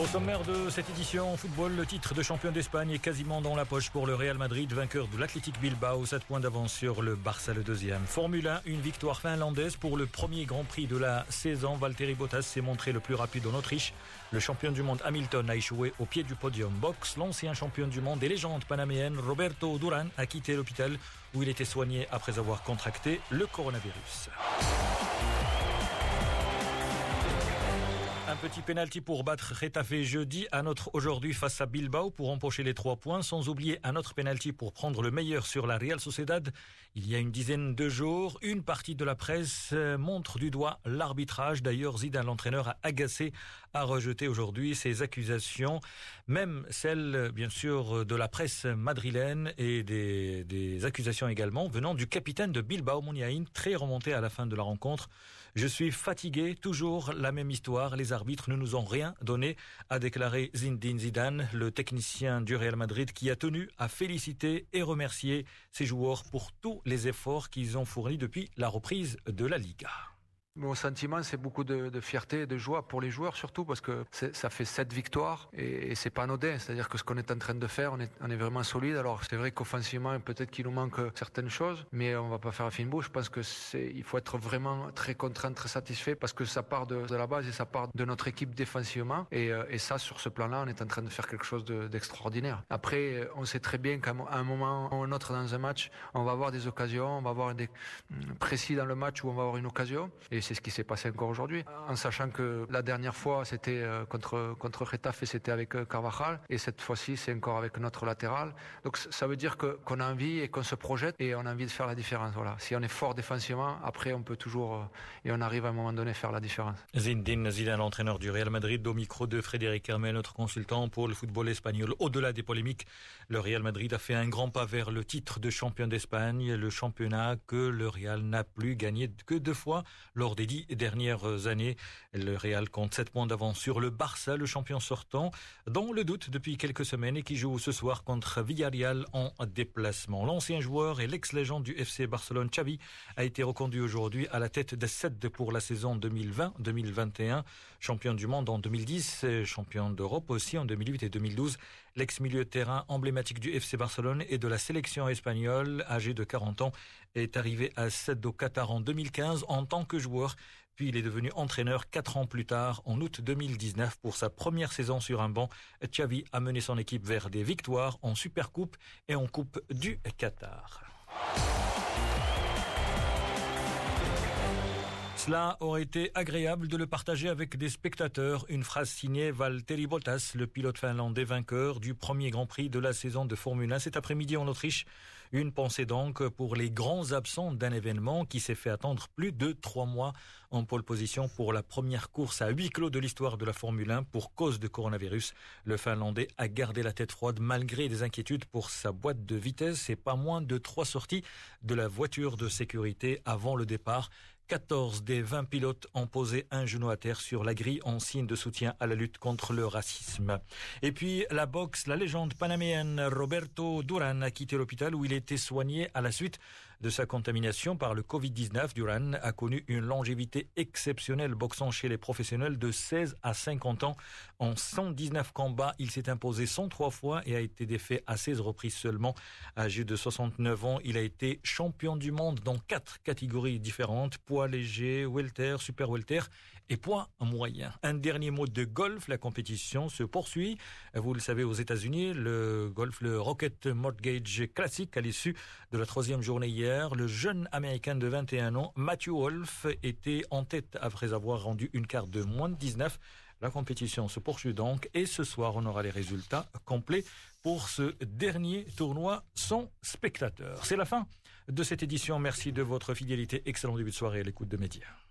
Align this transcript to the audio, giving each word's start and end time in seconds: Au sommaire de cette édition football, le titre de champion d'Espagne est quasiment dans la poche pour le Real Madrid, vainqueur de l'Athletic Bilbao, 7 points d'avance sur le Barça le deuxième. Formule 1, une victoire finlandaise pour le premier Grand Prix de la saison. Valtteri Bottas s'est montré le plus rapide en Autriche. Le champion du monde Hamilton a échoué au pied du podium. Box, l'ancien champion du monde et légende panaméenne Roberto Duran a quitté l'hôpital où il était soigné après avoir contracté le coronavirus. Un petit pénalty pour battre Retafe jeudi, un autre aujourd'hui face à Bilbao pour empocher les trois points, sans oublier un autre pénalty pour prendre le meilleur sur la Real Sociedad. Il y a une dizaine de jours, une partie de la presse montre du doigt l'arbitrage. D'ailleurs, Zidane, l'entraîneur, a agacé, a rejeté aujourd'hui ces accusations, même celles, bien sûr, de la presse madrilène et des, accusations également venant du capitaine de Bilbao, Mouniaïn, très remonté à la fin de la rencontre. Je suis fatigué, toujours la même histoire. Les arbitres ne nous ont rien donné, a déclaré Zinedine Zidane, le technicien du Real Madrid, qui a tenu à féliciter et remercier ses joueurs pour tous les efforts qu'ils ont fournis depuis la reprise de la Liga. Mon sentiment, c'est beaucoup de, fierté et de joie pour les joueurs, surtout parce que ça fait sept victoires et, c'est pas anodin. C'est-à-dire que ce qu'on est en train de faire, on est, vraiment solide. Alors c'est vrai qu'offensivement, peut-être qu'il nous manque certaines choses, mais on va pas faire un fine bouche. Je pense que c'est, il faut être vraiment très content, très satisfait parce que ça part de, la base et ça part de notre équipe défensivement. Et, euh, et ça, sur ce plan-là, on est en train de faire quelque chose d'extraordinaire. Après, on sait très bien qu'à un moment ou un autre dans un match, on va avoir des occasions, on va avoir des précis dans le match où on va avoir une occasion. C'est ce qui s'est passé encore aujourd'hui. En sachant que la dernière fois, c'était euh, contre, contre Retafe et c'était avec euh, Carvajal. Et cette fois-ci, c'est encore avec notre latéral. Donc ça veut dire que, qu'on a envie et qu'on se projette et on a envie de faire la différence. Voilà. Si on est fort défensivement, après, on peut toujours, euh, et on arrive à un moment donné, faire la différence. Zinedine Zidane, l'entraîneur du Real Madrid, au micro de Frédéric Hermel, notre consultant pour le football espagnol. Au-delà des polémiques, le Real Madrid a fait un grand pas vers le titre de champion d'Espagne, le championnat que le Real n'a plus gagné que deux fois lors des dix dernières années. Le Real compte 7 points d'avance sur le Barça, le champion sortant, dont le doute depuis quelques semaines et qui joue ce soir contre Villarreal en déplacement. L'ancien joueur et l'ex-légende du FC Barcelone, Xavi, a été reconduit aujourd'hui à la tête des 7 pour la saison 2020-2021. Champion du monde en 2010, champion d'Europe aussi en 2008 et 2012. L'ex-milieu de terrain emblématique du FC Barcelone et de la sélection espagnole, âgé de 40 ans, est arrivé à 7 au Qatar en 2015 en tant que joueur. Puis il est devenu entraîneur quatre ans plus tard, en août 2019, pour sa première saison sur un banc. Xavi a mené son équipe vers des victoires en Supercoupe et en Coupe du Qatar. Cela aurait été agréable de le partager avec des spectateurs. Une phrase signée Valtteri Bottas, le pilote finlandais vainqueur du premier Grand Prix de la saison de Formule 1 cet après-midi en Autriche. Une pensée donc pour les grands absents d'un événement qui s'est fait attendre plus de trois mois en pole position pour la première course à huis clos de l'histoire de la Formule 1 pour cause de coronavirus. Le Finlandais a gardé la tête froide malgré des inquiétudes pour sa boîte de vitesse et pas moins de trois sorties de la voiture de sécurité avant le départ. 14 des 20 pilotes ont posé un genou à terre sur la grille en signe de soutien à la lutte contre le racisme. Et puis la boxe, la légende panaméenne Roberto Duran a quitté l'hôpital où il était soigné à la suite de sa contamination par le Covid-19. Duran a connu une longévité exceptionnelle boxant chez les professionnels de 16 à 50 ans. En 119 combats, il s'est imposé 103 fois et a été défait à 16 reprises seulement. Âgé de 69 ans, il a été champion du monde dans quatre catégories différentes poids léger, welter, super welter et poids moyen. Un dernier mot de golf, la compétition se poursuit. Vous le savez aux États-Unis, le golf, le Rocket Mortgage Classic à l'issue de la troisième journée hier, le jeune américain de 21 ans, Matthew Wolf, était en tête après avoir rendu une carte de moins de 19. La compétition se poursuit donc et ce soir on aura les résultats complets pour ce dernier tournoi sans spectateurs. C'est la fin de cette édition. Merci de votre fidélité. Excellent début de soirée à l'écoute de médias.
Au 0.00 0.06
sommaire 0.06 0.44
de 0.44 0.70
cette 0.70 0.88
édition 0.90 1.36
football, 1.36 1.74
le 1.74 1.84
titre 1.84 2.14
de 2.14 2.22
champion 2.22 2.52
d'Espagne 2.52 2.92
est 2.92 3.00
quasiment 3.00 3.40
dans 3.40 3.56
la 3.56 3.64
poche 3.64 3.90
pour 3.90 4.06
le 4.06 4.14
Real 4.14 4.38
Madrid, 4.38 4.72
vainqueur 4.72 5.08
de 5.08 5.18
l'Athletic 5.18 5.60
Bilbao, 5.60 6.06
7 6.06 6.22
points 6.22 6.38
d'avance 6.38 6.72
sur 6.72 7.02
le 7.02 7.16
Barça 7.16 7.52
le 7.52 7.64
deuxième. 7.64 8.04
Formule 8.06 8.46
1, 8.46 8.60
une 8.66 8.80
victoire 8.80 9.20
finlandaise 9.20 9.74
pour 9.74 9.96
le 9.96 10.06
premier 10.06 10.44
Grand 10.44 10.62
Prix 10.62 10.86
de 10.86 10.96
la 10.96 11.26
saison. 11.30 11.74
Valtteri 11.74 12.14
Bottas 12.14 12.42
s'est 12.42 12.60
montré 12.60 12.92
le 12.92 13.00
plus 13.00 13.16
rapide 13.16 13.48
en 13.48 13.54
Autriche. 13.54 13.92
Le 14.30 14.38
champion 14.38 14.70
du 14.70 14.84
monde 14.84 15.02
Hamilton 15.04 15.50
a 15.50 15.56
échoué 15.56 15.92
au 15.98 16.04
pied 16.04 16.22
du 16.22 16.36
podium. 16.36 16.72
Box, 16.74 17.16
l'ancien 17.16 17.52
champion 17.52 17.88
du 17.88 18.00
monde 18.00 18.22
et 18.22 18.28
légende 18.28 18.64
panaméenne 18.66 19.18
Roberto 19.18 19.78
Duran 19.78 20.06
a 20.16 20.26
quitté 20.26 20.54
l'hôpital 20.54 20.96
où 21.34 21.42
il 21.42 21.48
était 21.48 21.64
soigné 21.64 22.06
après 22.12 22.38
avoir 22.38 22.62
contracté 22.62 23.20
le 23.30 23.46
coronavirus. 23.46 24.30
Un 28.28 28.36
petit 28.36 28.60
pénalty 28.60 29.00
pour 29.00 29.24
battre 29.24 29.54
Retafe 29.58 30.02
jeudi, 30.02 30.46
un 30.52 30.66
autre 30.66 30.90
aujourd'hui 30.92 31.32
face 31.32 31.62
à 31.62 31.66
Bilbao 31.66 32.10
pour 32.10 32.30
empocher 32.30 32.62
les 32.62 32.74
trois 32.74 32.96
points, 32.96 33.22
sans 33.22 33.48
oublier 33.48 33.78
un 33.84 33.96
autre 33.96 34.12
pénalty 34.12 34.52
pour 34.52 34.74
prendre 34.74 35.00
le 35.00 35.10
meilleur 35.10 35.46
sur 35.46 35.66
la 35.66 35.78
Real 35.78 35.98
Sociedad. 35.98 36.52
Il 36.94 37.08
y 37.08 37.14
a 37.14 37.18
une 37.18 37.30
dizaine 37.30 37.74
de 37.74 37.88
jours, 37.88 38.38
une 38.42 38.62
partie 38.62 38.94
de 38.94 39.04
la 39.06 39.14
presse 39.14 39.72
montre 39.98 40.38
du 40.38 40.50
doigt 40.50 40.78
l'arbitrage. 40.84 41.62
D'ailleurs, 41.62 41.96
Zidane, 41.96 42.26
l'entraîneur, 42.26 42.68
a 42.68 42.76
agacé, 42.82 43.32
a 43.78 43.84
rejeté 43.84 44.26
aujourd'hui 44.26 44.74
ces 44.74 45.02
accusations, 45.02 45.80
même 46.26 46.66
celles, 46.68 47.30
bien 47.32 47.48
sûr, 47.48 48.04
de 48.04 48.16
la 48.16 48.26
presse 48.26 48.64
madrilène 48.64 49.52
et 49.56 49.84
des, 49.84 50.84
accusations 50.84 51.28
également 51.28 51.68
venant 51.68 51.94
du 51.94 52.08
capitaine 52.08 52.50
de 52.50 52.60
Bilbao, 52.60 53.00
Mouniaïn, 53.02 53.44
très 53.52 53.76
remonté 53.76 54.12
à 54.12 54.20
la 54.20 54.30
fin 54.30 54.46
de 54.46 54.56
la 54.56 54.64
rencontre. 54.64 55.08
Je 55.54 55.66
suis 55.66 55.92
fatigué, 55.92 56.56
toujours 56.56 57.12
la 57.12 57.30
même 57.30 57.52
histoire. 57.52 57.96
Les 57.96 58.12
arbitres 58.12 58.50
ne 58.50 58.56
nous 58.56 58.74
ont 58.74 58.84
rien 58.84 59.14
donné, 59.22 59.56
a 59.90 60.00
déclaré 60.00 60.50
Zinedine 60.56 60.98
Zidane, 60.98 61.48
le 61.52 61.70
technicien 61.70 62.40
du 62.40 62.56
Real 62.56 62.76
Madrid, 62.76 63.12
qui 63.12 63.30
a 63.30 63.36
tenu 63.36 63.70
à 63.78 63.88
féliciter 63.88 64.66
et 64.72 64.82
remercier 64.82 65.46
ses 65.70 65.86
joueurs 65.86 66.24
pour 66.24 66.50
tous 66.52 66.82
les 66.84 67.06
efforts 67.06 67.48
qu'ils 67.48 67.78
ont 67.78 67.84
fournis 67.84 68.18
depuis 68.18 68.50
la 68.56 68.68
reprise 68.68 69.18
de 69.26 69.46
la 69.46 69.58
Liga. 69.58 69.90
Mon 70.58 70.74
sentiment, 70.74 71.22
c'est 71.22 71.36
beaucoup 71.36 71.62
de, 71.62 72.00
fierté 72.00 72.42
et 72.42 72.46
de 72.46 72.58
joie 72.58 72.88
pour 72.88 73.00
les 73.00 73.10
joueurs, 73.10 73.36
surtout 73.36 73.64
parce 73.64 73.80
que 73.80 74.04
ça 74.10 74.50
fait 74.50 74.64
sept 74.64 74.92
victoires 74.92 75.48
et, 75.56 75.94
c'est 75.94 76.10
pas 76.10 76.24
anodin. 76.24 76.58
C'est-à-dire 76.58 76.88
que 76.88 76.98
ce 76.98 77.04
qu'on 77.04 77.16
est 77.16 77.30
en 77.30 77.38
train 77.38 77.54
de 77.54 77.66
faire, 77.68 77.92
on 77.92 78.30
est, 78.30 78.36
vraiment 78.36 78.64
solide. 78.64 78.96
Alors 78.96 79.22
c'est 79.24 79.36
vrai 79.36 79.52
qu'offensivement, 79.52 80.18
peut-être 80.18 80.50
qu'il 80.50 80.64
nous 80.64 80.72
manque 80.72 80.96
certaines 81.14 81.48
choses, 81.48 81.86
mais 81.92 82.16
on 82.16 82.28
va 82.28 82.38
pas 82.38 82.50
faire 82.50 82.66
un 82.66 82.70
fine 82.70 82.88
bouche. 82.88 83.06
Je 83.06 83.10
pense 83.10 83.28
que 83.28 83.42
c'est, 83.42 83.92
il 83.94 84.02
faut 84.02 84.18
être 84.18 84.36
vraiment 84.36 84.90
très 84.92 85.14
content, 85.14 85.52
très 85.52 85.68
satisfait 85.68 86.16
parce 86.16 86.32
que 86.32 86.44
ça 86.44 86.62
part 86.62 86.86
de, 86.86 87.06
la 87.14 87.26
base 87.26 87.46
et 87.46 87.52
ça 87.52 87.64
part 87.64 87.88
de 87.94 88.04
notre 88.04 88.26
équipe 88.26 88.54
défensivement. 88.54 89.26
Et, 89.30 89.52
euh, 89.52 89.64
et 89.70 89.78
ça, 89.78 89.98
sur 89.98 90.18
ce 90.18 90.28
plan-là, 90.28 90.64
on 90.66 90.68
est 90.68 90.82
en 90.82 90.86
train 90.86 91.02
de 91.02 91.08
faire 91.08 91.28
quelque 91.28 91.44
chose 91.44 91.64
d'extraordinaire. 91.64 92.62
Après, 92.68 93.28
on 93.36 93.44
sait 93.44 93.60
très 93.60 93.78
bien 93.78 93.98
qu'à 94.00 94.14
un 94.30 94.42
moment 94.42 94.92
ou 94.92 95.04
un 95.04 95.12
autre 95.12 95.32
dans 95.32 95.54
un 95.54 95.58
match, 95.58 95.90
on 96.14 96.24
va 96.24 96.32
avoir 96.32 96.50
des 96.50 96.66
occasions, 96.66 97.18
on 97.18 97.22
va 97.22 97.30
avoir 97.30 97.54
des 97.54 97.68
précis 98.40 98.74
dans 98.74 98.86
le 98.86 98.96
match 98.96 99.22
où 99.22 99.28
on 99.28 99.34
va 99.34 99.42
avoir 99.42 99.56
une 99.56 99.66
occasion. 99.66 100.10
C'est 100.48 100.54
ce 100.54 100.62
qui 100.62 100.70
s'est 100.70 100.84
passé 100.84 101.10
encore 101.10 101.28
aujourd'hui. 101.28 101.62
En 101.88 101.96
sachant 101.96 102.30
que 102.30 102.66
la 102.70 102.80
dernière 102.80 103.14
fois, 103.14 103.44
c'était 103.44 103.82
euh, 103.82 104.06
contre, 104.06 104.56
contre 104.58 104.84
Retafe 104.84 105.22
et 105.22 105.26
c'était 105.26 105.52
avec 105.52 105.74
euh, 105.74 105.84
Carvajal. 105.84 106.40
Et 106.48 106.56
cette 106.56 106.80
fois-ci, 106.80 107.18
c'est 107.18 107.34
encore 107.34 107.58
avec 107.58 107.76
notre 107.78 108.06
latéral. 108.06 108.54
Donc 108.82 108.96
ça 108.96 109.26
veut 109.26 109.36
dire 109.36 109.58
que, 109.58 109.78
qu'on 109.84 110.00
a 110.00 110.10
envie 110.10 110.38
et 110.38 110.48
qu'on 110.48 110.62
se 110.62 110.74
projette 110.74 111.16
et 111.18 111.34
on 111.34 111.44
a 111.44 111.52
envie 111.52 111.66
de 111.66 111.70
faire 111.70 111.86
la 111.86 111.94
différence. 111.94 112.32
Voilà. 112.34 112.56
Si 112.58 112.74
on 112.74 112.80
est 112.80 112.88
fort 112.88 113.14
défensivement, 113.14 113.76
après, 113.84 114.14
on 114.14 114.22
peut 114.22 114.36
toujours, 114.36 114.74
euh, 114.76 115.26
et 115.26 115.32
on 115.32 115.40
arrive 115.42 115.66
à 115.66 115.68
un 115.68 115.72
moment 115.72 115.92
donné, 115.92 116.14
faire 116.14 116.32
la 116.32 116.40
différence. 116.40 116.78
Zinedine 116.96 117.50
Zidane, 117.50 117.78
l'entraîneur 117.78 118.18
du 118.18 118.30
Real 118.30 118.48
Madrid, 118.48 118.86
au 118.86 118.94
micro 118.94 119.26
de 119.26 119.42
Frédéric 119.42 119.86
Hermel, 119.90 120.14
notre 120.14 120.32
consultant 120.32 120.88
pour 120.88 121.08
le 121.08 121.14
football 121.14 121.50
espagnol. 121.50 121.92
Au-delà 121.98 122.32
des 122.32 122.42
polémiques, 122.42 122.86
le 123.28 123.38
Real 123.38 123.62
Madrid 123.62 123.92
a 123.92 123.98
fait 123.98 124.14
un 124.14 124.28
grand 124.28 124.48
pas 124.48 124.64
vers 124.64 124.90
le 124.90 125.04
titre 125.04 125.40
de 125.40 125.50
champion 125.50 125.88
d'Espagne, 125.88 126.54
le 126.54 126.70
championnat 126.70 127.36
que 127.46 127.68
le 127.68 127.86
Real 127.86 128.22
n'a 128.22 128.44
plus 128.44 128.76
gagné 128.76 129.10
que 129.26 129.34
deux 129.34 129.52
fois 129.52 129.84
lors 130.14 130.37
des 130.38 130.46
dix 130.46 130.66
dernières 130.66 131.48
années. 131.48 131.76
Le 132.14 132.36
Real 132.36 132.70
compte 132.70 132.94
7 132.94 133.10
points 133.10 133.26
d'avance 133.26 133.58
sur 133.58 133.80
le 133.80 133.90
Barça, 133.90 134.36
le 134.36 134.46
champion 134.46 134.78
sortant, 134.78 135.32
dont 135.66 135.92
le 135.92 136.04
doute 136.04 136.30
depuis 136.30 136.56
quelques 136.56 136.84
semaines 136.84 137.16
et 137.16 137.22
qui 137.22 137.36
joue 137.36 137.58
ce 137.58 137.72
soir 137.72 138.04
contre 138.04 138.40
Villarreal 138.40 139.04
en 139.12 139.32
déplacement. 139.46 140.24
L'ancien 140.24 140.60
joueur 140.60 141.00
et 141.00 141.08
l'ex-légende 141.08 141.64
du 141.64 141.72
FC 141.72 142.06
Barcelone, 142.06 142.50
Xavi, 142.50 142.78
a 143.16 143.24
été 143.24 143.42
reconduit 143.42 143.80
aujourd'hui 143.80 144.28
à 144.28 144.38
la 144.38 144.48
tête 144.48 144.76
des 144.76 144.86
7 144.86 145.28
pour 145.28 145.50
la 145.50 145.58
saison 145.58 145.96
2020-2021. 145.96 147.42
Champion 147.80 148.14
du 148.14 148.28
monde 148.28 148.48
en 148.48 148.60
2010, 148.60 149.26
champion 149.44 149.90
d'Europe 149.90 150.30
aussi 150.30 150.56
en 150.56 150.64
2008 150.64 151.02
et 151.02 151.08
2012. 151.08 151.58
L'ex-milieu 151.96 152.44
de 152.44 152.48
terrain 152.48 152.84
emblématique 152.86 153.40
du 153.40 153.50
FC 153.50 153.76
Barcelone 153.76 154.22
et 154.28 154.38
de 154.38 154.46
la 154.46 154.58
sélection 154.58 155.08
espagnole, 155.08 155.84
âgé 155.88 156.14
de 156.14 156.22
40 156.22 156.60
ans, 156.60 156.72
est 157.16 157.36
arrivé 157.36 157.72
à 157.74 157.90
7 157.90 158.24
au 158.24 158.32
Qatar 158.32 158.70
en 158.70 158.80
2015 158.80 159.44
en 159.48 159.64
tant 159.64 159.84
que 159.84 159.98
joueur. 159.98 160.17
Puis 160.74 160.88
il 160.88 160.96
est 160.96 161.02
devenu 161.02 161.30
entraîneur 161.34 161.90
quatre 161.90 162.16
ans 162.16 162.26
plus 162.26 162.46
tard, 162.46 162.82
en 162.84 163.00
août 163.00 163.20
2019, 163.20 163.98
pour 163.98 164.16
sa 164.16 164.30
première 164.30 164.72
saison 164.72 165.00
sur 165.00 165.20
un 165.20 165.28
banc. 165.28 165.48
Xavi 165.84 166.24
a 166.30 166.38
mené 166.38 166.60
son 166.60 166.78
équipe 166.78 167.04
vers 167.04 167.30
des 167.30 167.42
victoires 167.42 167.98
en 168.02 168.14
Supercoupe 168.14 168.76
et 169.08 169.16
en 169.16 169.26
Coupe 169.26 169.60
du 169.70 169.98
Qatar. 170.16 170.84
Cela 175.28 175.58
aurait 175.60 175.82
été 175.82 176.10
agréable 176.14 176.68
de 176.68 176.78
le 176.78 176.86
partager 176.86 177.28
avec 177.28 177.58
des 177.58 177.68
spectateurs. 177.68 178.46
Une 178.48 178.64
phrase 178.64 178.88
signée 178.88 179.30
Valtteri 179.30 179.86
Bottas, 179.86 180.32
le 180.34 180.46
pilote 180.46 180.78
finlandais 180.78 181.24
vainqueur 181.24 181.80
du 181.80 181.92
premier 181.92 182.30
Grand 182.30 182.46
Prix 182.46 182.70
de 182.70 182.78
la 182.78 182.94
saison 182.94 183.26
de 183.26 183.34
Formule 183.34 183.70
1 183.70 183.78
cet 183.78 183.98
après-midi 183.98 184.38
en 184.38 184.48
Autriche. 184.48 184.86
Une 185.32 185.52
pensée 185.52 185.84
donc 185.84 186.26
pour 186.30 186.56
les 186.56 186.70
grands 186.70 187.12
absents 187.12 187.52
d'un 187.52 187.72
événement 187.72 188.24
qui 188.24 188.40
s'est 188.40 188.54
fait 188.54 188.70
attendre 188.70 189.08
plus 189.16 189.30
de 189.32 189.52
trois 189.52 189.84
mois 189.84 190.14
en 190.50 190.64
pole 190.64 190.82
position 190.82 191.28
pour 191.28 191.52
la 191.52 191.62
première 191.62 192.10
course 192.10 192.40
à 192.40 192.48
huis 192.48 192.70
clos 192.70 192.88
de 192.88 192.98
l'histoire 192.98 193.36
de 193.36 193.44
la 193.44 193.52
Formule 193.52 193.90
1 193.90 194.04
pour 194.04 194.34
cause 194.34 194.58
de 194.58 194.66
coronavirus. 194.66 195.34
Le 195.64 195.76
Finlandais 195.76 196.28
a 196.38 196.48
gardé 196.48 196.82
la 196.82 196.94
tête 196.94 197.12
froide 197.12 197.38
malgré 197.38 197.90
des 197.90 198.02
inquiétudes 198.02 198.46
pour 198.46 198.70
sa 198.70 198.92
boîte 198.92 199.26
de 199.26 199.36
vitesse 199.36 199.90
et 199.90 199.96
pas 199.96 200.16
moins 200.16 200.40
de 200.40 200.56
trois 200.56 200.86
sorties 200.86 201.22
de 201.60 201.74
la 201.74 201.86
voiture 201.86 202.38
de 202.38 202.48
sécurité 202.48 203.20
avant 203.26 203.56
le 203.56 203.66
départ. 203.66 204.08
14 204.48 205.04
des 205.04 205.20
20 205.20 205.44
pilotes 205.44 205.88
ont 205.92 206.06
posé 206.06 206.46
un 206.50 206.64
genou 206.64 206.88
à 206.88 206.96
terre 206.96 207.20
sur 207.20 207.44
la 207.44 207.54
grille 207.54 207.80
en 207.84 207.98
signe 207.98 208.26
de 208.26 208.34
soutien 208.34 208.74
à 208.80 208.86
la 208.86 208.94
lutte 208.94 209.18
contre 209.18 209.52
le 209.52 209.66
racisme. 209.66 210.40
Et 210.80 210.90
puis 210.90 211.26
la 211.30 211.44
boxe, 211.44 211.86
la 211.86 211.96
légende 211.96 212.32
panaméenne 212.32 212.98
Roberto 213.12 213.82
Duran 213.82 214.22
a 214.22 214.30
quitté 214.30 214.56
l'hôpital 214.56 214.94
où 214.94 215.04
il 215.04 215.12
était 215.12 215.36
soigné 215.36 215.90
à 215.92 216.00
la 216.00 216.12
suite 216.12 216.38
de 216.80 216.90
sa 216.90 217.06
contamination 217.06 217.76
par 217.76 217.94
le 217.94 218.02
Covid-19. 218.02 218.74
Duran 218.74 219.12
a 219.20 219.32
connu 219.32 219.64
une 219.68 219.80
longévité 219.80 220.48
exceptionnelle 220.56 221.34
boxant 221.34 221.70
chez 221.70 221.88
les 221.88 221.98
professionnels 221.98 222.58
de 222.58 222.70
16 222.70 223.16
à 223.22 223.34
50 223.34 223.84
ans. 223.84 223.96
En 224.38 224.54
119 224.54 225.32
combats, 225.32 225.74
il 225.78 225.90
s'est 225.90 226.08
imposé 226.08 226.46
103 226.46 226.90
fois 226.90 227.22
et 227.26 227.34
a 227.34 227.40
été 227.40 227.66
défait 227.66 228.04
à 228.06 228.16
16 228.16 228.40
reprises 228.40 228.74
seulement. 228.74 229.14
Âgé 229.56 229.84
de 229.84 229.96
69 229.96 230.64
ans, 230.64 230.78
il 230.84 230.96
a 230.96 231.00
été 231.00 231.40
champion 231.42 231.96
du 231.96 232.12
monde 232.12 232.40
dans 232.40 232.58
quatre 232.58 233.02
catégories 233.02 233.58
différentes 233.58 234.18
poids 234.18 234.46
léger, 234.46 235.06
welter, 235.06 235.56
super 235.58 235.90
welter 235.90 236.20
et 236.70 236.76
poids 236.76 237.08
moyen. 237.20 237.72
Un 237.82 237.94
dernier 237.94 238.30
mot 238.30 238.46
de 238.46 238.64
golf, 238.64 239.08
la 239.08 239.18
compétition 239.18 239.88
se 239.88 240.02
poursuit. 240.02 240.58
Vous 240.94 241.14
le 241.14 241.20
savez 241.20 241.44
aux 241.44 241.52
États-Unis, 241.52 242.12
le 242.14 242.70
golf, 242.72 243.00
le 243.00 243.20
Rocket 243.20 243.66
Mortgage 243.66 244.48
Classic 244.54 244.94
à 244.96 245.00
l'issue 245.00 245.36
de 245.72 245.78
la 245.78 245.86
troisième 245.86 246.22
journée 246.22 246.48
hier, 246.48 246.94
le 246.94 247.06
jeune 247.06 247.48
américain 247.52 247.94
de 247.94 248.06
21 248.06 248.54
ans, 248.54 248.72
Matthew 248.76 249.10
Wolf, 249.10 249.66
était 249.82 250.22
en 250.30 250.44
tête 250.44 250.78
après 250.80 251.12
avoir 251.12 251.42
rendu 251.42 251.70
une 251.72 251.86
carte 251.86 252.10
de 252.10 252.22
moins 252.22 252.48
de 252.48 252.56
19. 252.56 252.98
La 253.40 253.50
compétition 253.50 254.08
se 254.08 254.18
poursuit 254.18 254.54
donc 254.54 254.90
et 254.94 255.06
ce 255.06 255.22
soir 255.22 255.54
on 255.54 255.64
aura 255.66 255.82
les 255.82 255.90
résultats 255.90 256.50
complets 256.64 257.04
pour 257.42 257.68
ce 257.68 257.94
dernier 258.04 258.64
tournoi 258.76 259.24
sans 259.34 259.70
spectateurs. 259.80 260.64
C'est 260.64 260.76
la 260.76 260.84
fin 260.84 261.06
de 261.48 261.62
cette 261.62 261.82
édition. 261.82 262.18
Merci 262.18 262.52
de 262.52 262.62
votre 262.62 262.94
fidélité. 262.94 263.42
Excellent 263.46 263.76
début 263.76 263.90
de 263.90 263.94
soirée 263.94 264.20
à 264.20 264.22
l'écoute 264.24 264.48
de 264.48 264.56
médias. 264.56 264.98